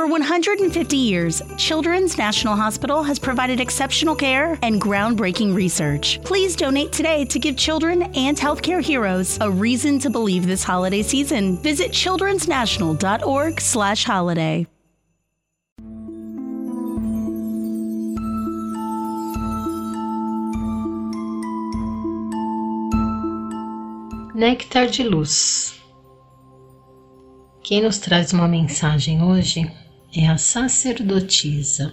[0.00, 6.18] For 150 years, Children's National Hospital has provided exceptional care and groundbreaking research.
[6.24, 11.02] Please donate today to give children and healthcare heroes a reason to believe this holiday
[11.02, 11.58] season.
[11.58, 14.66] Visit childrensnational.org/holiday.
[24.34, 25.78] Néctar de Luz.
[27.62, 29.70] Quem nos traz uma mensagem hoje
[30.14, 31.92] é a sacerdotisa.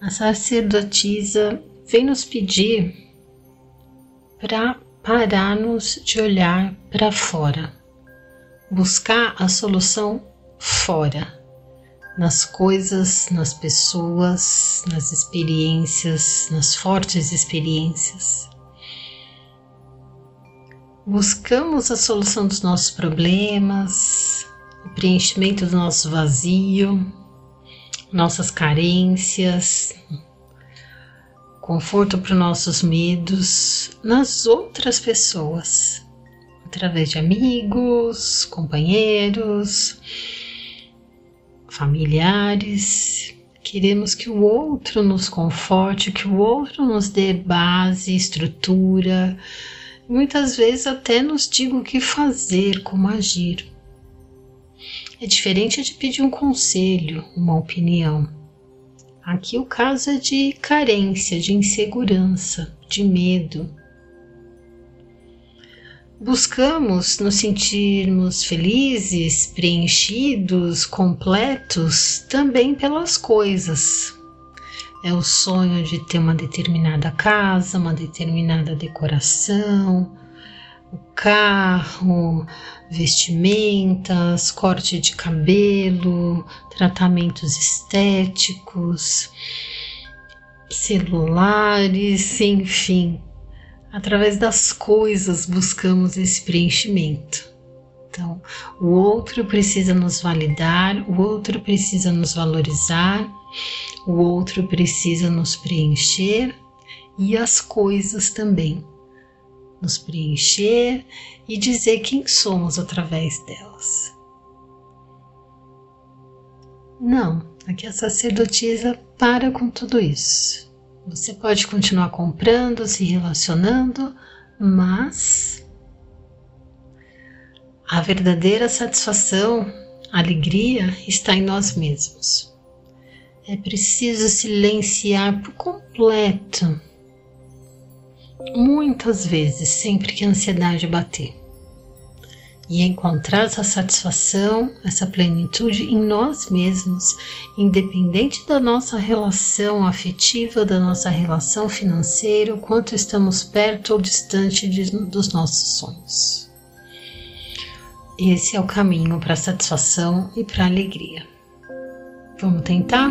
[0.00, 3.12] A sacerdotisa vem nos pedir
[4.40, 7.72] para pararmos de olhar para fora,
[8.70, 10.26] buscar a solução
[10.58, 11.40] fora,
[12.18, 18.48] nas coisas, nas pessoas, nas experiências, nas fortes experiências.
[21.06, 24.33] Buscamos a solução dos nossos problemas,
[24.84, 27.12] o preenchimento do nosso vazio,
[28.12, 29.94] nossas carências,
[31.60, 36.04] conforto para os nossos medos nas outras pessoas,
[36.66, 39.98] através de amigos, companheiros,
[41.68, 43.34] familiares.
[43.62, 49.36] Queremos que o outro nos conforte, que o outro nos dê base, estrutura,
[50.08, 53.73] muitas vezes até nos diga o que fazer, como agir.
[55.20, 58.28] É diferente de pedir um conselho, uma opinião.
[59.22, 63.70] Aqui o caso é de carência, de insegurança, de medo.
[66.20, 74.12] Buscamos nos sentirmos felizes, preenchidos, completos também pelas coisas.
[75.04, 80.16] É o sonho de ter uma determinada casa, uma determinada decoração,
[81.14, 82.46] carro,
[82.90, 89.30] vestimentas, corte de cabelo, tratamentos estéticos,
[90.70, 93.20] celulares, enfim.
[93.92, 97.52] Através das coisas buscamos esse preenchimento.
[98.08, 98.40] Então,
[98.80, 103.28] o outro precisa nos validar, o outro precisa nos valorizar,
[104.06, 106.54] o outro precisa nos preencher
[107.18, 108.84] e as coisas também
[109.84, 111.04] nos preencher
[111.46, 114.14] e dizer quem somos através delas.
[117.00, 120.74] Não, aqui a sacerdotisa para com tudo isso.
[121.06, 124.16] Você pode continuar comprando, se relacionando,
[124.58, 125.66] mas
[127.86, 129.70] a verdadeira satisfação,
[130.10, 132.54] alegria está em nós mesmos.
[133.46, 136.80] É preciso silenciar por completo
[138.54, 141.34] muitas vezes, sempre que a ansiedade bater.
[142.68, 147.14] E encontrar essa satisfação, essa plenitude em nós mesmos,
[147.58, 154.66] independente da nossa relação afetiva, da nossa relação financeira, o quanto estamos perto ou distante
[154.66, 156.50] de, dos nossos sonhos.
[158.18, 161.26] Esse é o caminho para a satisfação e para a alegria.
[162.40, 163.10] Vamos tentar?